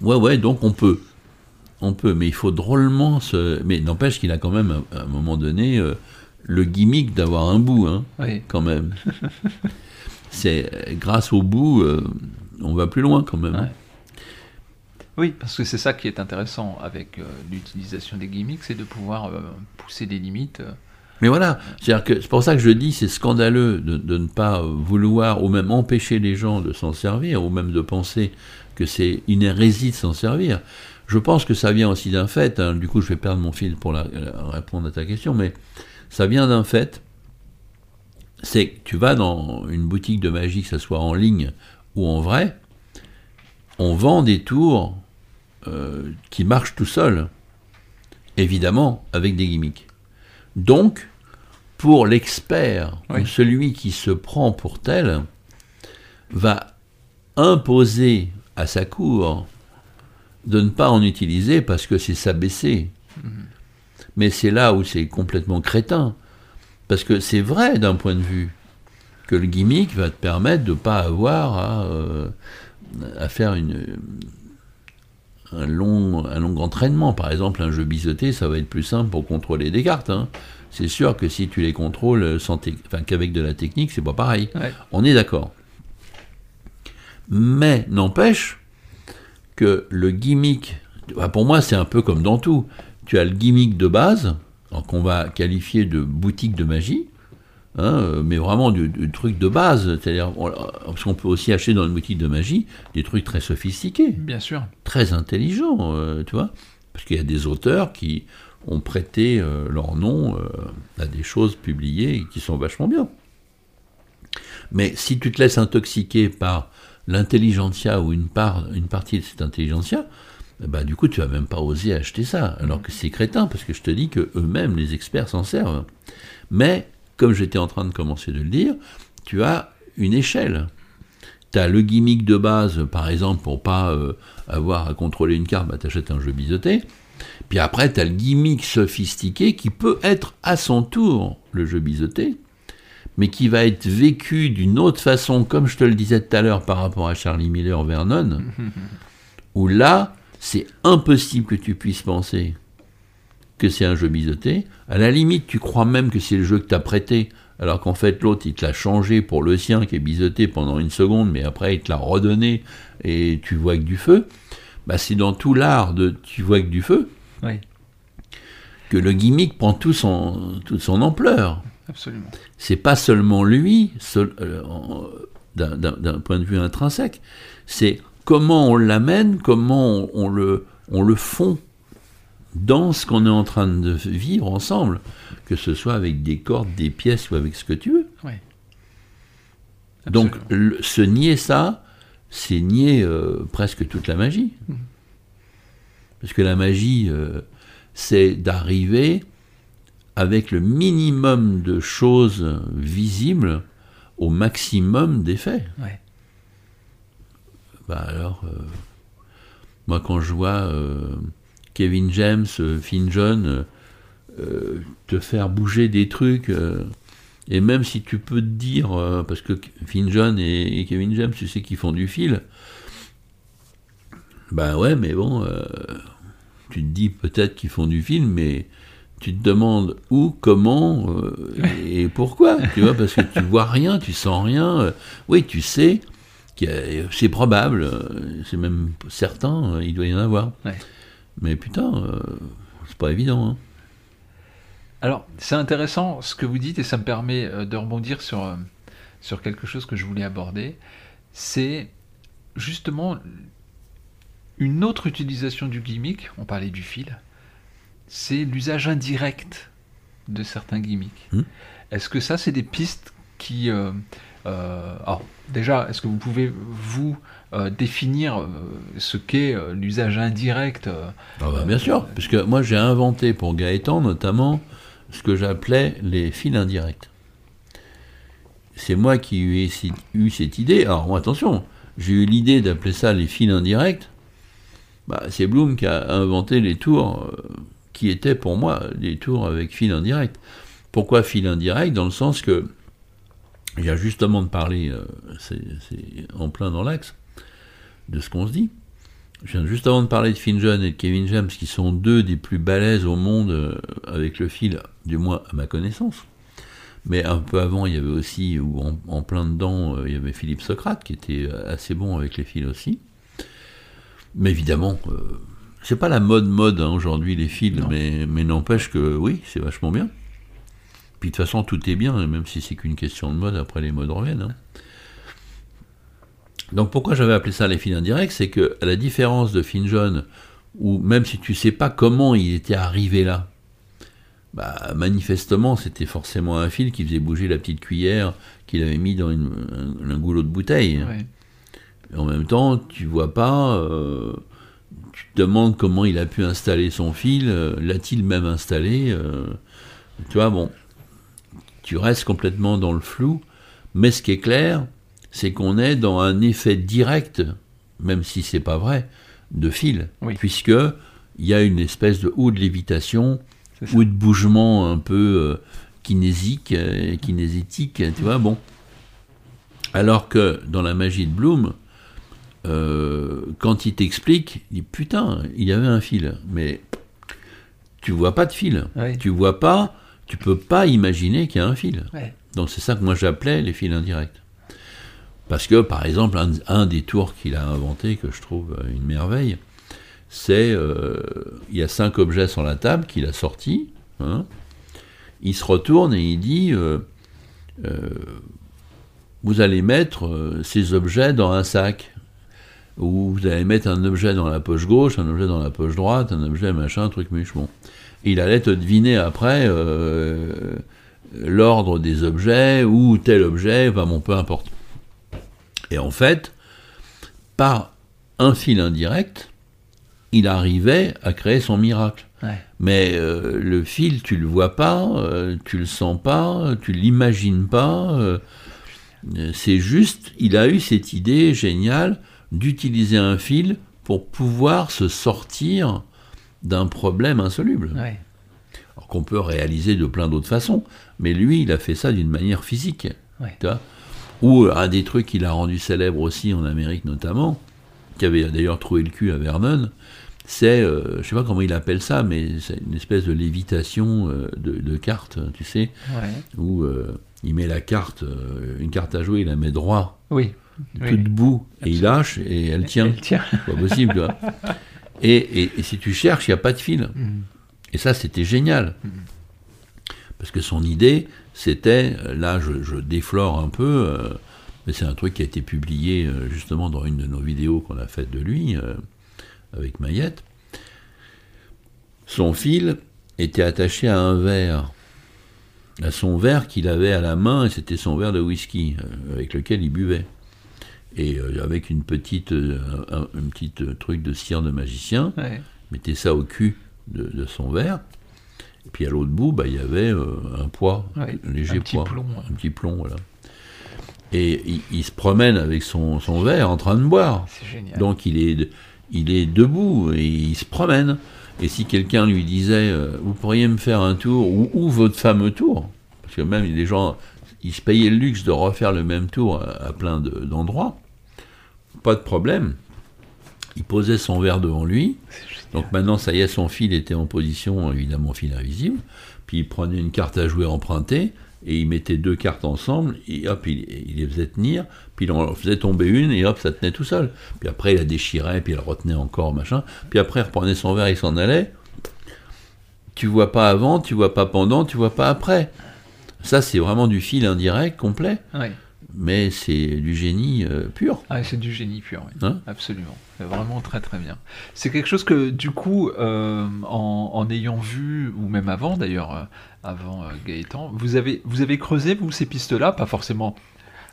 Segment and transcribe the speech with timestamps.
[0.00, 1.00] Ouais, ouais, donc on peut.
[1.80, 3.62] On peut, mais il faut drôlement se.
[3.64, 5.94] Mais n'empêche qu'il a quand même, à un moment donné, euh,
[6.42, 8.42] le gimmick d'avoir un bout, hein, Oui.
[8.48, 8.94] quand même.
[10.30, 12.04] C'est grâce au bout, euh,
[12.60, 13.54] on va plus loin quand même.
[13.54, 13.70] Ouais.
[15.16, 18.84] Oui, parce que c'est ça qui est intéressant avec euh, l'utilisation des gimmicks, c'est de
[18.84, 19.32] pouvoir
[19.76, 20.62] pousser des limites.
[21.20, 21.22] Euh.
[21.22, 25.48] Mais voilà, c'est pour ça que je dis c'est scandaleux de, ne pas vouloir ou
[25.48, 28.32] même empêcher les gens de s'en servir ou même de penser
[28.74, 30.60] que c'est une hérésie de s'en servir.
[31.06, 32.60] Je pense que ça vient aussi d'un fait.
[32.60, 35.34] hein, du coup, je vais perdre mon fil pour la- la- répondre à ta question,
[35.34, 35.52] mais
[36.08, 37.02] ça vient d'un fait.
[38.42, 41.52] C'est que tu vas dans une boutique de magie, que ce soit en ligne
[41.96, 42.56] ou en vrai,
[43.78, 44.96] on vend des tours
[45.66, 47.28] euh, qui marchent tout seuls,
[48.38, 49.86] évidemment avec des gimmicks.
[50.56, 51.08] Donc,
[51.78, 53.26] pour l'expert, Oui.
[53.26, 55.22] celui qui se prend pour tel,
[56.30, 56.74] va
[57.36, 59.46] imposer à sa cour
[60.46, 62.90] de ne pas en utiliser parce que c'est s'abaisser.
[64.16, 66.14] Mais c'est là où c'est complètement crétin.
[66.88, 68.50] Parce que c'est vrai d'un point de vue
[69.26, 72.28] que le gimmick va te permettre de ne pas avoir à, euh,
[73.18, 73.96] à faire une,
[75.52, 77.12] un, long, un long entraînement.
[77.12, 80.10] Par exemple, un jeu biseauté, ça va être plus simple pour contrôler des cartes.
[80.10, 80.28] hein.
[80.70, 84.12] C'est sûr que si tu les contrôles sans enfin, qu'avec de la technique, c'est pas
[84.12, 84.48] pareil.
[84.54, 84.72] Ouais.
[84.92, 85.52] On est d'accord.
[87.28, 88.58] Mais n'empêche
[89.56, 90.76] que le gimmick,
[91.16, 92.66] bah, pour moi c'est un peu comme dans tout.
[93.06, 94.36] Tu as le gimmick de base,
[94.86, 97.06] qu'on va qualifier de boutique de magie,
[97.78, 99.98] hein, euh, mais vraiment du, du truc de base.
[100.00, 103.40] C'est-à-dire, on- parce qu'on peut aussi acheter dans une boutique de magie des trucs très
[103.40, 104.64] sophistiqués Bien sûr.
[104.84, 106.50] très intelligent, euh, tu vois,
[106.92, 108.24] parce qu'il y a des auteurs qui
[108.66, 110.48] ont prêté euh, leur nom euh,
[110.98, 113.08] à des choses publiées et qui sont vachement bien.
[114.72, 116.70] Mais si tu te laisses intoxiquer par
[117.08, 120.06] l'intelligentsia ou une, part, une partie de cette intelligentsia,
[120.60, 123.64] ben, du coup, tu vas même pas oser acheter ça, alors que c'est crétin, parce
[123.64, 125.84] que je te dis que eux-mêmes, les experts, s'en servent.
[126.50, 126.86] Mais,
[127.20, 128.74] comme j'étais en train de commencer de le dire,
[129.26, 130.68] tu as une échelle.
[131.52, 134.14] Tu as le gimmick de base, par exemple, pour pas euh,
[134.48, 136.82] avoir à contrôler une carte, bah, tu achètes un jeu biseauté.
[137.50, 141.78] Puis après, tu as le gimmick sophistiqué qui peut être à son tour le jeu
[141.78, 142.38] biseauté,
[143.18, 146.40] mais qui va être vécu d'une autre façon, comme je te le disais tout à
[146.40, 148.44] l'heure par rapport à Charlie Miller Vernon,
[149.54, 152.54] où là, c'est impossible que tu puisses penser
[153.60, 154.66] que c'est un jeu biseauté.
[154.88, 157.28] À la limite, tu crois même que c'est le jeu que tu as prêté,
[157.60, 160.78] alors qu'en fait, l'autre, il te l'a changé pour le sien qui est biseauté pendant
[160.78, 162.62] une seconde, mais après, il te l'a redonné
[163.04, 164.26] et tu vois que du feu.
[164.86, 167.08] Bah, c'est dans tout l'art de tu vois que du feu
[167.42, 167.60] Oui,
[168.88, 171.62] que le gimmick prend tout son, toute son ampleur.
[171.88, 172.30] absolument.
[172.58, 174.62] C'est pas seulement lui, seul- euh,
[175.56, 177.20] d'un point de vue intrinsèque,
[177.66, 181.58] c'est comment on l'amène, comment on, on le, on le fond
[182.54, 185.00] dans ce qu'on est en train de vivre ensemble,
[185.46, 188.08] que ce soit avec des cordes, des pièces ou avec ce que tu veux.
[190.06, 191.84] Donc le- se nier ça,
[192.30, 194.52] c'est nier euh, presque toute la magie.
[196.20, 197.42] Parce que la magie, euh,
[197.94, 199.24] c'est d'arriver
[200.16, 203.62] avec le minimum de choses visibles
[204.16, 205.64] au maximum d'effets.
[205.78, 206.00] Ouais.
[207.88, 208.58] Bah alors, euh,
[209.86, 210.62] moi quand je vois
[211.80, 213.62] Kevin James, euh, Finn John euh,
[214.38, 216.52] euh, te faire bouger des trucs,
[217.48, 218.90] et même si tu peux te dire,
[219.26, 222.42] parce que Finn John et, Kevin James, tu sais qu'ils font du fil,
[224.52, 225.44] bah ouais, mais bon,
[226.70, 228.68] tu te dis peut-être qu'ils font du film, mais
[229.20, 231.06] tu te demandes où, comment
[231.84, 234.92] et pourquoi, tu vois, parce que tu vois rien, tu sens rien.
[235.28, 236.02] oui, tu sais
[237.10, 237.90] c'est probable,
[238.44, 240.52] c'est même certain, il doit y en avoir.
[241.40, 242.20] Mais putain, euh,
[242.86, 243.48] c'est pas évident.
[243.48, 243.56] Hein.
[245.02, 248.44] Alors, c'est intéressant ce que vous dites et ça me permet euh, de rebondir sur,
[248.44, 248.56] euh,
[249.20, 250.76] sur quelque chose que je voulais aborder.
[251.32, 251.88] C'est
[252.56, 253.18] justement
[254.58, 257.18] une autre utilisation du gimmick, on parlait du fil,
[258.08, 259.70] c'est l'usage indirect
[260.28, 261.28] de certains gimmicks.
[261.32, 261.42] Hmm.
[261.90, 263.70] Est-ce que ça, c'est des pistes qui...
[263.70, 263.92] euh,
[264.44, 267.16] alors, déjà, est-ce que vous pouvez, vous,
[267.52, 268.46] euh, définir euh,
[268.98, 273.32] ce qu'est euh, l'usage indirect euh, Ah bah, bien sûr, parce que moi j'ai inventé
[273.34, 274.60] pour Gaëtan notamment
[275.10, 277.10] ce que j'appelais les fils indirects.
[278.76, 279.70] C'est moi qui ai
[280.14, 280.84] eu, cette idée.
[280.84, 281.64] Alors attention,
[281.98, 284.08] j'ai eu l'idée d'appeler ça les fils indirects.
[285.08, 287.48] Bah, c'est Bloom qui a inventé les tours euh,
[287.92, 290.36] qui étaient pour moi des tours avec fils indirects.
[290.92, 292.66] Pourquoi fils indirects Dans le sens que,
[293.78, 295.04] il y a justement de parler, euh,
[295.38, 295.60] c'est
[296.34, 297.14] en plein dans l'axe
[298.08, 298.70] de ce qu'on se dit.
[299.44, 301.92] Je viens juste avant de parler de Finn John et de Kevin James, qui sont
[301.92, 303.74] deux des plus balèzes au monde euh,
[304.06, 306.16] avec le fil, du moins à ma connaissance.
[307.06, 310.12] Mais un peu avant, il y avait aussi, ou en, en plein dedans, euh, il
[310.12, 312.98] y avait Philippe Socrate, qui était assez bon avec les fils aussi.
[314.34, 315.40] Mais évidemment, euh,
[315.82, 317.88] c'est pas la mode mode hein, aujourd'hui, les fils, Non.
[317.88, 320.10] mais, mais n'empêche que oui, c'est vachement bien.
[321.20, 323.80] Puis de toute façon, tout est bien, même si c'est qu'une question de mode, après
[323.82, 324.42] les modes reviennent.
[324.42, 324.54] hein.
[326.72, 329.86] Donc pourquoi j'avais appelé ça les fils indirects, c'est que à la différence de Finn
[329.86, 330.24] John,
[330.78, 333.48] où même si tu sais pas comment il était arrivé là,
[334.54, 338.34] bah manifestement c'était forcément un fil qui faisait bouger la petite cuillère
[338.66, 340.98] qu'il avait mis dans une- un, un goulot de bouteille.
[341.02, 341.26] ouais.
[342.12, 344.32] Et en même temps, tu vois pas, euh,
[345.12, 349.46] tu te demandes comment il a pu installer son fil, euh, l'a-t-il même installé euh,
[350.28, 350.70] Tu vois, bon.
[351.90, 353.40] Tu restes complètement dans le flou.
[353.94, 354.86] Mais ce qui est clair,
[355.32, 357.42] c'est qu'on est dans un effet direct,
[357.98, 359.08] même si c'est pas vrai,
[359.50, 360.34] de fil, Oui.
[360.38, 363.40] puisque il y a une espèce de ou de lévitation
[363.92, 365.56] ou de bougement un peu euh,
[366.04, 368.56] kinésique, euh, kinésétique, tu vois, bon.
[369.92, 371.72] Alors que dans la magie de Bloom,
[372.68, 376.82] euh, quand il t'explique, il dit putain, il y avait un fil, mais
[378.00, 379.16] tu vois pas de fil, Ouais.
[379.16, 379.96] tu vois pas,
[380.30, 382.04] tu peux pas imaginer qu'il y a un fil.
[382.14, 382.32] Ouais.
[382.54, 384.30] Donc c'est ça que moi j'appelais les fils indirects.
[385.48, 388.88] Parce que par exemple, un, un des tours qu'il a inventé, que je trouve euh,
[388.94, 389.56] une merveille,
[390.28, 391.20] c'est euh,
[391.70, 393.88] il y a cinq objets sur la table qu'il a sortis.
[394.20, 394.44] hein.
[395.42, 396.98] il se retourne et il dit euh,
[397.84, 397.98] euh,
[399.42, 402.14] vous allez mettre ces objets dans un sac.
[403.00, 405.96] Ou vous allez mettre un objet dans la poche gauche, un objet dans la poche
[405.96, 407.28] droite, un objet machin, un truc.
[407.32, 410.76] Et il allait te deviner après euh,
[411.34, 414.66] l'ordre des objets ou tel objet, enfin bon, peu importe.
[415.90, 416.52] Et en fait,
[417.56, 417.92] par
[418.38, 419.50] un fil indirect,
[420.32, 422.26] il arrivait à créer son miracle.
[422.42, 422.58] Ouais.
[422.80, 427.66] Mais euh, le fil, tu le vois pas, euh, tu le sens pas, tu l'imagines
[427.66, 428.12] pas.
[428.12, 428.38] euh,
[429.52, 432.18] c'est juste, il a eu cette idée géniale
[432.52, 436.02] d'utiliser un fil pour pouvoir se sortir
[436.62, 437.92] d'un problème insoluble.
[437.94, 438.18] Ouais.
[438.96, 440.84] Alors qu'on peut réaliser de plein d'autres façons.
[441.18, 443.08] Mais lui, il a fait ça d'une manière physique.
[443.40, 443.56] Ouais.
[443.60, 443.80] Tu vois
[444.42, 447.58] Ou euh, un des trucs qu'il a rendu célèbre aussi en Amérique notamment,
[448.18, 449.90] qui avait d'ailleurs trouvé le cul à Vernon,
[450.44, 454.28] c'est, euh, je sais pas comment il appelle ça, mais c'est une espèce de lévitation
[454.28, 456.28] euh, de, de cartes, tu sais, Ouais.
[456.58, 458.24] où euh, il met la carte,
[458.80, 460.52] une carte à jouer, il la met droit, Oui.
[461.08, 463.06] Tout debout, et il lâche, et elle tient.
[463.06, 463.42] Elle tient.
[463.50, 464.38] C'est pas possible, tu vois.
[465.22, 467.10] Et, et- et si tu cherches, il n'y a pas de fil.
[467.14, 467.42] Mhm.
[467.92, 468.94] Et ça, c'était génial.
[470.38, 474.30] Parce que son idée, c'était, là, je, je déflore un peu, euh,
[474.86, 477.80] mais c'est un truc qui a été publié euh, justement dans une de nos vidéos
[477.80, 478.94] qu'on a faites de lui, euh,
[479.76, 480.42] avec Mayette.
[482.26, 482.96] Son fil
[483.38, 484.90] était attaché à un verre,
[486.02, 488.96] à son verre qu'il avait à la main, et c'était son verre de whisky
[489.34, 490.24] avec lequel il buvait.
[491.16, 492.78] Et euh, avec une petite, euh,
[493.10, 495.60] un, un petite euh, truc de cire de magicien, Ouais.
[495.90, 496.76] mettait ça au cul
[497.08, 498.00] de, de son verre.
[498.86, 501.78] Et puis à l'autre bout, bah, il y avait euh, un poids, Ouais, un léger
[501.78, 502.44] un petit poids, plomb, ouais.
[502.48, 503.16] un petit plomb, voilà.
[504.32, 507.46] Et il, il se promène avec son, son verre en train de boire.
[507.48, 507.98] C'est génial.
[507.98, 508.70] Donc il est,
[509.10, 511.18] il est debout et il se promène.
[511.60, 515.50] Et si quelqu'un lui disait, vous pourriez me faire un tour, ou, ou votre fameux
[515.50, 515.90] tour,
[516.22, 517.18] parce que même les gens,
[517.62, 520.98] ils se payaient le luxe de refaire le même tour à, à plein de- d'endroits,
[522.02, 522.74] pas de problème.
[523.76, 525.16] Il posait son verre devant lui,
[525.72, 528.98] donc maintenant, ça y est, son fil était en position, évidemment, fil invisible.
[529.46, 531.32] Puis il prenait une carte à jouer empruntée,
[531.66, 535.32] et il mettait deux cartes ensemble, et hop, il, il les faisait tenir, puis il
[535.32, 537.30] en faisait tomber une, et hop, ça tenait tout seul.
[537.60, 539.84] Puis après, il la déchirait, puis il la retenait encore, machin.
[540.08, 541.72] Puis après, il reprenait son verre, il s'en allait.
[543.14, 545.70] Tu vois pas avant, tu vois pas pendant, tu vois pas après.
[546.42, 548.72] Ça, c'est vraiment du fil indirect, complet, Ouais.
[549.14, 551.22] Mais c'est du génie euh, pur.
[551.30, 552.32] Ah, c'est du génie pur, oui.
[552.42, 553.16] Hein absolument.
[553.38, 554.36] C'est vraiment très très bien.
[554.74, 559.34] C'est quelque chose que, du coup, euh, en, en ayant vu, ou même avant d'ailleurs,
[559.34, 559.42] euh,
[559.82, 563.54] avant Gaëtan, vous avez, vous avez creusé, vous, ces pistes-là, pas forcément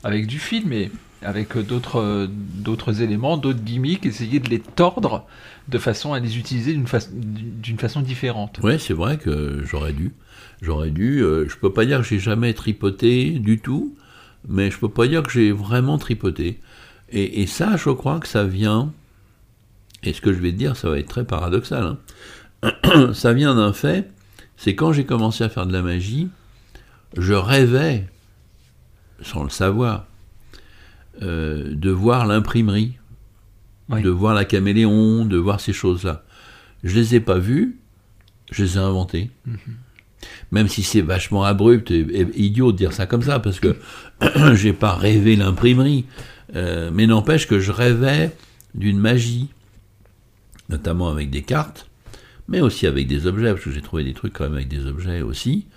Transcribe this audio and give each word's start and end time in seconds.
avec 0.04 0.28
du 0.28 0.40
fil, 0.40 0.64
mais 0.68 0.90
avec 1.24 1.58
d'autres 1.58 2.30
d'autres 2.30 3.02
éléments, 3.02 3.38
d'autres 3.38 3.60
gimmicks, 3.64 4.06
essayer 4.06 4.40
de 4.40 4.50
les 4.50 4.60
tordre 4.60 5.26
de 5.68 5.78
façon 5.80 6.14
à 6.14 6.20
les 6.20 6.38
utiliser 6.38 6.74
d'une 6.74 6.86
fa- 6.88 7.00
d'une 7.12 7.80
façon 7.80 8.02
différente. 8.02 8.60
Ouais, 8.64 8.78
c'est 8.78 8.94
vrai 8.94 9.18
que 9.18 9.64
j'aurais 9.66 9.94
dû. 9.94 10.14
J'aurais 10.62 10.92
dû. 10.92 11.22
euh, 11.24 11.48
je 11.50 11.56
peux 11.58 11.74
pas 11.74 11.86
dire 11.86 12.00
que 12.02 12.06
j'ai 12.08 12.20
jamais 12.20 12.54
tripoté 12.54 13.32
du 13.32 13.60
tout, 13.60 13.96
mais 14.48 14.72
je 14.72 14.78
peux 14.80 14.90
pas 14.90 15.08
dire 15.08 15.24
que 15.24 15.32
j'ai 15.32 15.52
vraiment 15.52 15.98
tripoté. 15.98 16.60
Et, 17.10 17.42
et 17.42 17.48
ça, 17.48 17.78
je 17.78 17.90
crois 17.90 18.20
que 18.20 18.28
ça 18.28 18.44
vient. 18.44 18.92
Et 20.04 20.14
ce 20.14 20.22
que 20.22 20.34
je 20.34 20.40
vais 20.40 20.52
te 20.52 20.58
dire, 20.58 20.76
ça 20.76 20.90
va 20.90 21.00
être 21.00 21.08
très 21.10 21.26
paradoxal. 21.26 21.98
hein. 22.64 23.14
ça 23.14 23.34
vient 23.34 23.56
d'un 23.56 23.74
fait. 23.74 24.10
C'est 24.58 24.76
quand 24.76 24.92
j'ai 24.94 25.06
commencé 25.06 25.44
à 25.44 25.50
faire 25.50 25.66
de 25.68 25.74
la 25.74 25.82
magie, 25.82 26.30
je 27.16 27.34
rêvais, 27.34 28.08
sans 29.22 29.44
le 29.44 29.50
savoir, 29.50 30.06
euh, 31.22 31.74
de 31.76 31.90
voir 31.92 32.26
l'imprimerie, 32.26 32.98
Oui. 33.90 34.02
de 34.02 34.10
voir 34.10 34.34
la 34.34 34.46
caméléon, 34.46 35.26
de 35.26 35.38
voir 35.38 35.60
ces 35.60 35.74
choses-là. 35.74 36.24
Je 36.84 36.96
les 36.96 37.16
ai 37.16 37.20
pas 37.20 37.38
vues, 37.40 37.78
je 38.52 38.64
les 38.64 38.76
ai 38.76 38.80
inventées. 38.80 39.30
Même 40.52 40.68
si 40.68 40.84
c'est 40.84 41.02
vachement 41.02 41.44
abrupt 41.44 41.92
et, 41.92 42.00
et 42.00 42.28
idiot 42.36 42.72
de 42.72 42.78
dire 42.78 42.94
ça 42.94 43.06
comme 43.06 43.22
ça, 43.22 43.40
parce 43.40 43.60
que 43.60 43.76
j'ai 44.56 44.74
pas 44.74 44.96
rêvé 44.96 45.36
l'imprimerie, 45.36 46.06
euh, 46.56 46.90
mais 46.94 47.08
n'empêche 47.08 47.48
que 47.48 47.60
je 47.60 47.72
rêvais 47.72 48.36
d'une 48.74 49.00
magie, 49.00 49.50
notamment 50.70 51.10
avec 51.10 51.30
des 51.30 51.44
cartes, 51.44 51.88
mais 52.48 52.62
aussi 52.62 52.88
avec 52.88 53.08
des 53.08 53.28
objets, 53.28 53.52
parce 53.52 53.64
que 53.64 53.72
j'ai 53.72 53.82
trouvé 53.82 54.04
des 54.04 54.14
trucs 54.14 54.34
quand 54.34 54.46
même 54.46 54.54
avec 54.54 54.68
des 54.70 54.86
objets 54.86 55.22
aussi, 55.22 55.68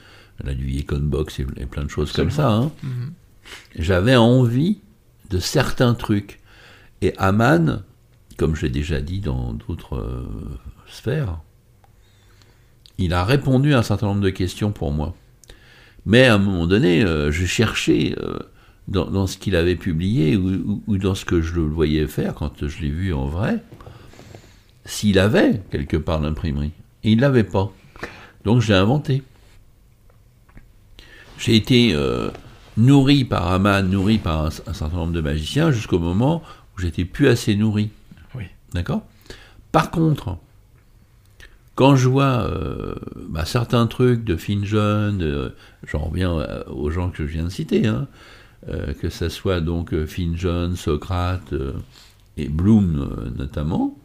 là 0.43 0.55
du 0.55 0.71
Icon 0.71 1.01
Box 1.01 1.41
et, 1.41 1.45
plein 1.67 1.85
de 1.85 1.91
choses 1.91 2.13
comme 2.13 2.31
ça. 2.31 2.51
hein. 2.51 2.73
Mhm. 2.83 3.13
J'avais 3.77 4.17
envie 4.17 4.79
de 5.31 5.39
certains 5.39 5.95
trucs. 5.95 6.41
Et 7.03 7.15
Aman, 7.17 7.83
comme 8.37 8.55
je 8.55 8.63
l'ai 8.63 8.73
déjà 8.73 9.01
dit 9.01 9.21
dans 9.21 9.55
d'autres 9.55 9.97
euh, 9.97 10.59
sphères, 10.89 11.41
il 13.05 13.13
a 13.15 13.25
répondu 13.25 13.75
à 13.75 13.79
un 13.79 13.83
certain 13.83 14.07
nombre 14.07 14.21
de 14.21 14.31
questions 14.31 14.73
pour 14.73 14.93
moi. 14.93 15.15
Mais 16.07 16.27
à 16.27 16.35
un 16.35 16.39
moment 16.39 16.67
donné, 16.67 17.03
euh, 17.05 17.31
je 17.31 17.45
cherchais 17.47 18.15
euh, 18.23 18.39
dans, 18.89 19.07
dans 19.11 19.27
ce 19.27 19.37
qu'il 19.39 19.55
avait 19.57 19.77
publié 19.77 20.37
ou, 20.37 20.49
ou- 20.51 20.83
ou 20.87 20.99
dans 20.99 21.15
ce 21.15 21.25
que 21.25 21.41
je 21.43 21.55
le 21.55 21.63
voyais 21.63 22.07
faire 22.07 22.35
quand 22.35 22.67
je 22.67 22.81
l'ai 22.81 22.91
vu 22.91 23.13
en 23.13 23.27
vrai, 23.27 23.59
s'il 24.85 25.19
avait 25.19 25.61
quelque 25.71 25.97
part 25.97 26.21
l'imprimerie. 26.21 26.73
Et 27.05 27.13
il 27.13 27.21
l'avait 27.21 27.45
pas. 27.45 27.73
Donc 28.45 28.61
j'ai 28.63 28.75
inventé. 28.75 29.23
j'ai 31.39 31.57
été 31.57 31.93
euh, 31.95 32.31
nourri 32.77 33.25
par 33.25 33.51
Aman, 33.53 33.83
nourri 33.89 34.19
par 34.19 34.47
un, 34.47 34.49
un 34.67 34.73
certain 34.73 34.97
nombre 34.97 35.13
de 35.13 35.21
magiciens, 35.21 35.71
jusqu'au 35.71 35.99
moment 35.99 36.43
où 36.77 36.81
j'étais 36.81 37.05
plus 37.05 37.29
assez 37.29 37.55
nourri. 37.57 37.91
Oui. 38.35 38.45
D'accord? 38.75 39.03
Par 39.73 39.91
contre, 39.91 40.39
quand 41.81 41.97
je 41.97 42.11
vois 42.11 42.45
euh, 42.45 42.95
bah, 43.31 43.47
certains 43.47 43.87
trucs 43.87 44.23
de 44.23 44.37
Finjon, 44.37 45.15
de- 45.15 45.55
j'en 45.87 46.01
reviens 46.01 46.39
euh, 46.39 46.63
aux 46.69 46.91
gens 46.91 47.09
que 47.09 47.27
je 47.27 47.33
viens 47.33 47.45
de 47.45 47.49
citer, 47.49 47.87
hein, 47.87 48.07
euh, 48.69 48.93
que 48.95 49.11
ça 49.11 49.31
soit 49.31 49.63
donc 49.63 49.95
euh, 49.95 50.07
Finjon, 50.07 50.77
Socrate 50.77 51.55
euh, 51.55 51.73
et 52.37 52.49
Bloom 52.49 53.01
euh, 53.01 53.31
notamment, 53.39 53.97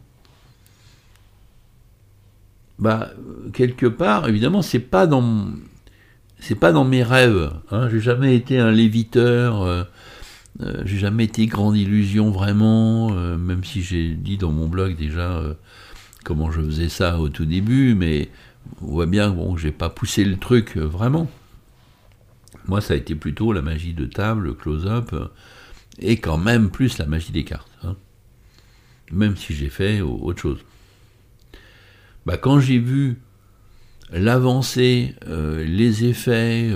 bah 2.78 3.10
euh, 3.18 3.50
quelque 3.52 3.86
part, 3.86 4.28
évidemment, 4.28 4.62
c'est 4.62 4.80
pas 4.80 5.06
dans 5.06 5.46
pas 6.60 6.72
dans 6.72 6.84
mes 6.84 7.02
rêves. 7.02 7.50
Hein, 7.70 7.88
j'ai 7.90 8.00
jamais 8.00 8.36
été 8.36 8.58
un 8.58 8.70
léviteur. 8.70 9.62
euh, 9.62 9.84
euh, 10.62 10.82
j'ai 10.86 10.98
jamais 10.98 11.24
été 11.24 11.46
grande 11.46 11.76
illusion 11.76 12.30
vraiment, 12.30 13.10
euh, 13.12 13.36
même 13.38 13.64
si 13.64 13.82
j'ai 13.82 14.10
dit 14.14 14.38
dans 14.38 14.52
mon 14.52 14.68
blog 14.68 14.96
déjà 14.96 15.32
euh, 15.38 15.54
comment 16.26 16.50
je 16.50 16.60
faisais 16.60 16.88
ça 16.88 17.20
au 17.20 17.28
tout 17.28 17.44
début, 17.44 17.94
mais 17.94 18.28
on 18.82 18.86
voit 18.86 19.06
bien 19.06 19.30
bon, 19.30 19.54
que 19.54 19.60
j'ai 19.60 19.70
pas 19.70 19.88
poussé 19.88 20.24
le 20.24 20.36
truc 20.36 20.76
euh, 20.76 20.80
vraiment. 20.84 21.30
Moi, 22.66 22.80
ça 22.80 22.94
a 22.94 22.96
été 22.96 23.14
plutôt 23.14 23.52
la 23.52 23.62
magie 23.62 23.94
de 23.94 24.06
table, 24.06 24.42
le 24.42 24.54
close-up, 24.54 25.10
euh, 25.12 25.28
et 26.00 26.16
quand 26.16 26.36
même 26.36 26.70
plus 26.70 26.98
la 26.98 27.06
magie 27.06 27.30
des 27.30 27.44
cartes. 27.44 27.70
hein. 27.84 27.94
Même 29.12 29.36
si 29.36 29.54
j'ai 29.54 29.68
fait 29.68 30.00
au- 30.00 30.18
autre 30.20 30.42
chose. 30.42 30.58
Bah, 32.26 32.36
quand 32.36 32.58
j'ai 32.58 32.78
vu 32.80 33.18
l'avancée, 34.10 35.14
euh, 35.28 35.64
les 35.64 36.06
effets, 36.06 36.68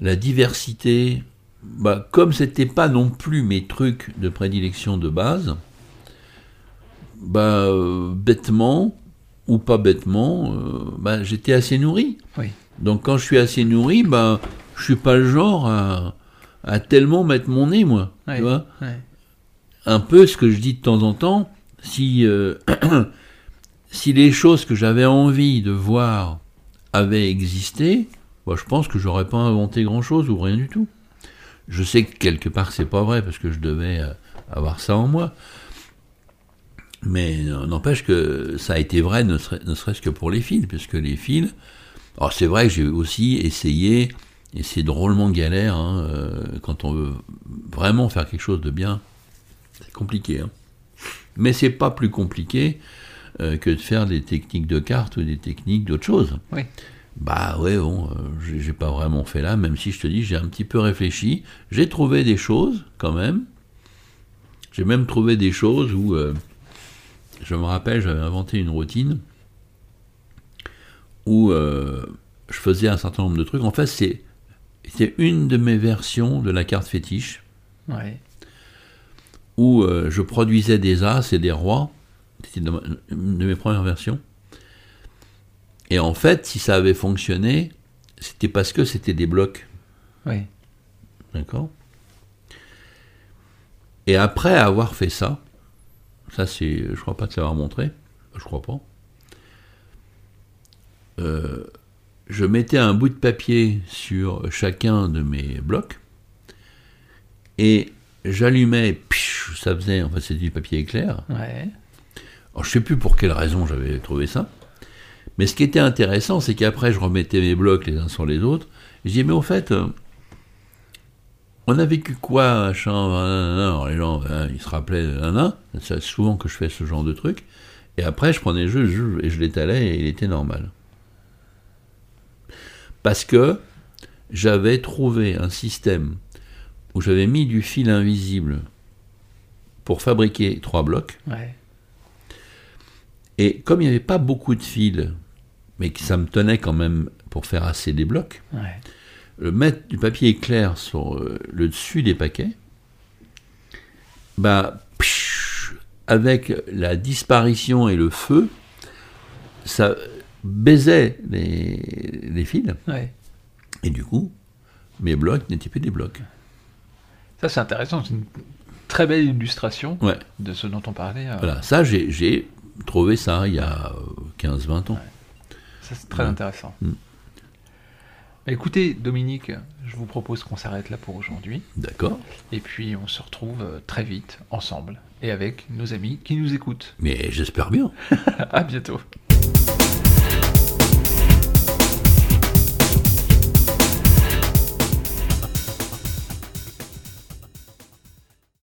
la 0.00 0.16
diversité, 0.16 1.22
bah, 1.62 2.08
comme 2.10 2.32
c'était 2.32 2.64
pas 2.64 2.88
non 2.88 3.10
plus 3.10 3.42
mes 3.42 3.66
trucs 3.66 4.18
de 4.18 4.30
prédilection 4.30 4.96
de 4.96 5.10
base, 5.10 5.56
bah, 7.20 7.40
euh, 7.66 8.12
bêtement 8.14 8.96
ou 9.48 9.58
pas 9.58 9.78
bêtement, 9.78 10.52
euh, 10.54 10.84
bah, 10.98 11.22
j'étais 11.22 11.52
assez 11.52 11.78
nourri. 11.78 12.18
Oui. 12.38 12.48
Donc 12.78 13.02
quand 13.04 13.16
je 13.18 13.24
suis 13.24 13.38
assez 13.38 13.64
nourri, 13.64 14.02
bah, 14.02 14.40
je 14.76 14.84
suis 14.84 14.96
pas 14.96 15.16
le 15.16 15.28
genre 15.30 15.66
à, 15.68 16.14
à 16.64 16.80
tellement 16.80 17.24
mettre 17.24 17.48
mon 17.48 17.68
nez, 17.68 17.84
moi. 17.84 18.12
Ouais. 18.26 18.36
Tu 18.36 18.42
vois 18.42 18.66
Ouais. 18.82 18.98
un 19.86 20.00
peu 20.00 20.26
ce 20.26 20.36
que 20.36 20.50
je 20.50 20.58
dis 20.58 20.74
de 20.74 20.80
temps 20.80 21.02
en 21.02 21.14
temps, 21.14 21.48
si, 21.80 22.26
euh, 22.26 22.54
si 23.90 24.12
les 24.12 24.32
choses 24.32 24.64
que 24.64 24.74
j'avais 24.74 25.04
envie 25.04 25.62
de 25.62 25.70
voir 25.70 26.40
avaient 26.92 27.30
existé, 27.30 28.08
bah, 28.46 28.54
je 28.58 28.64
pense 28.64 28.88
que 28.88 28.98
j'aurais 28.98 29.28
pas 29.28 29.38
inventé 29.38 29.84
grand-chose 29.84 30.28
ou 30.28 30.38
rien 30.38 30.56
du 30.56 30.68
tout. 30.68 30.88
Je 31.68 31.82
sais 31.82 32.04
que 32.04 32.16
quelque 32.16 32.48
part 32.48 32.72
c'est 32.72 32.84
pas 32.84 33.02
vrai 33.02 33.22
parce 33.22 33.38
que 33.38 33.50
je 33.50 33.58
devais 33.58 34.00
avoir 34.52 34.78
ça 34.80 34.96
en 34.96 35.08
moi. 35.08 35.34
Mais 37.08 37.42
n'empêche 37.44 38.04
que 38.04 38.56
ça 38.58 38.74
a 38.74 38.78
été 38.78 39.00
vrai 39.00 39.22
ne, 39.22 39.38
serait- 39.38 39.60
ne 39.64 39.74
serait-ce 39.74 40.02
que 40.02 40.10
pour 40.10 40.30
les 40.30 40.40
fils, 40.40 40.66
puisque 40.66 40.94
les 40.94 41.16
fils, 41.16 41.54
alors 42.18 42.32
c'est 42.32 42.46
vrai 42.46 42.66
que 42.66 42.72
j'ai 42.72 42.86
aussi 42.86 43.36
essayé, 43.36 44.08
et 44.54 44.62
c'est 44.64 44.82
drôlement 44.82 45.30
galère, 45.30 45.76
hein, 45.76 46.00
euh, 46.10 46.42
quand 46.62 46.84
on 46.84 46.92
veut 46.92 47.12
vraiment 47.70 48.08
faire 48.08 48.28
quelque 48.28 48.40
chose 48.40 48.60
de 48.60 48.70
bien, 48.70 49.00
c'est 49.80 49.92
compliqué. 49.92 50.40
Hein. 50.40 50.50
Mais 51.36 51.52
c'est 51.52 51.70
pas 51.70 51.90
plus 51.90 52.10
compliqué 52.10 52.80
euh, 53.40 53.56
que 53.56 53.70
de 53.70 53.76
faire 53.76 54.06
des 54.06 54.22
techniques 54.22 54.66
de 54.66 54.78
cartes 54.78 55.16
ou 55.18 55.22
des 55.22 55.36
techniques 55.36 55.84
d'autre 55.84 56.04
chose. 56.06 56.38
Oui. 56.52 56.62
Bah 57.18 57.56
ouais, 57.60 57.76
bon, 57.78 58.06
euh, 58.10 58.14
j'ai- 58.46 58.60
j'ai 58.60 58.72
pas 58.72 58.90
vraiment 58.90 59.24
fait 59.24 59.42
là, 59.42 59.56
même 59.56 59.76
si 59.76 59.92
je 59.92 60.00
te 60.00 60.06
dis, 60.06 60.22
j'ai 60.24 60.36
un 60.36 60.46
petit 60.48 60.64
peu 60.64 60.78
réfléchi. 60.80 61.44
J'ai 61.70 61.88
trouvé 61.88 62.24
des 62.24 62.36
choses 62.38 62.84
quand 62.98 63.12
même. 63.12 63.44
J'ai 64.72 64.84
même 64.84 65.06
trouvé 65.06 65.36
des 65.36 65.52
choses 65.52 65.92
où, 65.94 66.14
euh, 66.14 66.34
je 67.42 67.54
me 67.54 67.64
rappelle, 67.64 68.00
j'avais 68.00 68.20
inventé 68.20 68.58
une 68.58 68.70
routine 68.70 69.20
où 71.26 71.50
euh, 71.50 72.06
je 72.50 72.56
faisais 72.58 72.88
un 72.88 72.96
certain 72.96 73.24
nombre 73.24 73.36
de 73.36 73.44
trucs. 73.44 73.62
En 73.62 73.72
fait, 73.72 73.86
c'était 73.86 75.14
une 75.18 75.48
de 75.48 75.56
mes 75.56 75.76
versions 75.76 76.40
de 76.40 76.50
la 76.50 76.64
carte 76.64 76.86
fétiche 76.86 77.42
Ouais. 77.88 78.18
où 79.56 79.82
euh, 79.82 80.10
je 80.10 80.22
produisais 80.22 80.78
des 80.78 81.04
as 81.04 81.32
et 81.32 81.38
des 81.38 81.52
rois. 81.52 81.90
C'était 82.44 82.60
une 82.60 83.38
de 83.38 83.46
mes 83.46 83.54
premières 83.56 83.82
versions. 83.84 84.18
Et 85.90 85.98
en 86.00 86.14
fait, 86.14 86.46
si 86.46 86.58
ça 86.58 86.74
avait 86.76 86.94
fonctionné, 86.94 87.70
c'était 88.18 88.48
parce 88.48 88.72
que 88.72 88.84
c'était 88.84 89.14
des 89.14 89.26
blocs. 89.26 89.66
Oui. 90.26 90.42
D'accord? 91.32 91.70
Et 94.08 94.16
après 94.16 94.54
avoir 94.54 94.94
fait 94.94 95.10
ça, 95.10 95.40
ça 96.32 96.46
c'est, 96.46 96.84
je 96.94 97.00
crois 97.00 97.16
pas 97.16 97.26
te 97.26 97.38
l'avoir 97.38 97.54
montré, 97.54 97.90
je 98.36 98.42
crois 98.44 98.62
pas. 98.62 98.78
euh, 101.18 101.64
je 102.28 102.44
mettais 102.44 102.78
un 102.78 102.92
bout 102.94 103.08
de 103.08 103.14
papier 103.14 103.80
sur 103.86 104.50
chacun 104.50 105.08
de 105.08 105.22
mes 105.22 105.60
blocs 105.60 105.98
et 107.58 107.92
j'allumais, 108.24 109.00
ça 109.56 109.74
faisait, 109.74 110.02
en 110.02 110.10
fait 110.10 110.20
c'était 110.20 110.40
du 110.40 110.50
papier 110.50 110.80
éclair. 110.80 111.22
Ouais. 111.30 111.68
Alors, 112.54 112.64
je 112.64 112.70
sais 112.70 112.80
plus 112.80 112.96
pour 112.96 113.16
quelle 113.16 113.32
raison 113.32 113.66
j'avais 113.66 113.98
trouvé 113.98 114.26
ça. 114.26 114.48
Mais 115.38 115.46
ce 115.46 115.54
qui 115.54 115.62
était 115.62 115.78
intéressant, 115.78 116.40
c'est 116.40 116.54
qu'après, 116.54 116.90
je 116.92 116.98
remettais 116.98 117.40
mes 117.40 117.54
blocs 117.54 117.86
les 117.86 117.98
uns 117.98 118.08
sur 118.08 118.24
les 118.24 118.38
autres. 118.38 118.66
Et 119.04 119.08
je 119.08 119.10
disais, 119.10 119.24
mais 119.24 119.34
au 119.34 119.42
fait, 119.42 119.72
euh, 119.72 119.86
on 121.66 121.78
a 121.78 121.84
vécu 121.84 122.14
quoi, 122.14 122.66
machin, 122.68 122.92
nanana 122.92 123.68
Alors, 123.68 123.88
les 123.88 123.96
gens, 123.96 124.22
hein, 124.28 124.48
ils 124.52 124.60
se 124.60 124.68
rappelaient, 124.68 125.06
nanana. 125.06 125.56
C'est 125.80 126.00
souvent 126.02 126.36
que 126.36 126.48
je 126.48 126.54
fais 126.56 126.68
ce 126.68 126.84
genre 126.84 127.04
de 127.04 127.12
truc. 127.12 127.44
Et 127.98 128.02
après, 128.04 128.32
je 128.32 128.40
prenais 128.40 128.64
le 128.64 128.68
jeu 128.70 128.86
je- 128.86 129.24
et 129.24 129.30
je 129.30 129.40
l'étalais 129.40 129.86
et 129.88 129.98
il 129.98 130.06
était 130.06 130.28
normal. 130.28 130.70
Parce 133.02 133.24
que 133.24 133.60
j'avais 134.30 134.80
trouvé 134.80 135.36
un 135.36 135.48
système 135.50 136.16
où 136.94 137.00
j'avais 137.00 137.26
mis 137.26 137.46
du 137.46 137.62
fil 137.62 137.88
invisible 137.90 138.60
pour 139.84 140.02
fabriquer 140.02 140.60
trois 140.60 140.82
blocs. 140.82 141.18
Ouais. 141.26 141.54
Et 143.38 143.60
comme 143.60 143.80
il 143.82 143.84
n'y 143.84 143.90
avait 143.90 144.00
pas 144.00 144.18
beaucoup 144.18 144.54
de 144.54 144.62
fils, 144.62 145.08
mais 145.78 145.90
que 145.90 146.00
ça 146.00 146.16
me 146.16 146.26
tenait 146.26 146.58
quand 146.58 146.72
même 146.72 147.10
pour 147.30 147.46
faire 147.46 147.64
assez 147.64 147.92
des 147.92 148.04
blocs, 148.04 148.42
Ouais. 148.52 148.80
Le 149.38 149.52
mettre 149.52 149.86
du 149.88 149.98
papier 149.98 150.30
éclair 150.30 150.78
sur 150.78 151.16
euh, 151.16 151.38
le 151.52 151.68
dessus 151.68 152.02
des 152.02 152.14
paquets, 152.14 152.50
bah, 154.38 154.80
avec 156.06 156.52
la 156.72 156.96
disparition 156.96 157.88
et 157.88 157.96
le 157.96 158.10
feu, 158.10 158.48
ça 159.64 159.94
baisait 160.44 161.18
les, 161.28 161.76
les 162.22 162.44
fils, 162.44 162.72
Ouais. 162.86 163.12
et 163.82 163.90
du 163.90 164.04
coup, 164.04 164.30
mes 165.00 165.16
blocs 165.16 165.48
n'étaient 165.50 165.68
plus 165.68 165.80
des 165.80 165.90
blocs. 165.90 166.20
Ça, 167.40 167.48
c'est 167.48 167.60
intéressant. 167.60 168.02
C'est 168.04 168.14
une 168.14 168.24
très 168.88 169.06
belle 169.06 169.24
illustration 169.26 169.98
Ouais, 170.00 170.18
de 170.38 170.52
ce 170.52 170.66
dont 170.66 170.82
on 170.86 170.92
parlait. 170.92 171.28
euh, 171.28 171.36
voilà, 171.38 171.60
ça 171.62 171.82
j'ai 171.84 172.48
trouvé 172.86 173.16
ça 173.16 173.48
il 173.48 173.54
y 173.54 173.58
a 173.58 173.92
euh, 173.92 174.22
15-20 174.38 174.92
ans. 174.92 174.98
Ça, 175.82 175.94
c'est 175.94 176.08
très 176.08 176.22
Ouais. 176.22 176.28
intéressant. 176.30 176.74
Mm. 176.80 176.90
Bah, 178.46 178.52
Écoutez, 178.52 178.94
Dominique, 178.94 179.50
je 179.86 179.96
vous 179.96 180.06
propose 180.06 180.44
qu'on 180.44 180.56
s'arrête 180.56 180.88
là 180.90 180.96
pour 180.96 181.16
aujourd'hui. 181.16 181.62
D'accord 181.76 182.18
Et 182.52 182.60
puis, 182.60 182.94
on 182.94 183.08
se 183.08 183.20
retrouve 183.20 183.60
euh, 183.60 183.80
très 183.88 184.04
vite, 184.04 184.38
ensemble, 184.50 185.00
et 185.20 185.32
avec 185.32 185.66
nos 185.68 185.92
amis 185.92 186.20
qui 186.22 186.36
nous 186.36 186.54
écoutent. 186.54 186.94
Mais 187.00 187.32
j'espère 187.32 187.70
bien. 187.72 187.90
à 188.38 188.62
bientôt. 188.62 189.00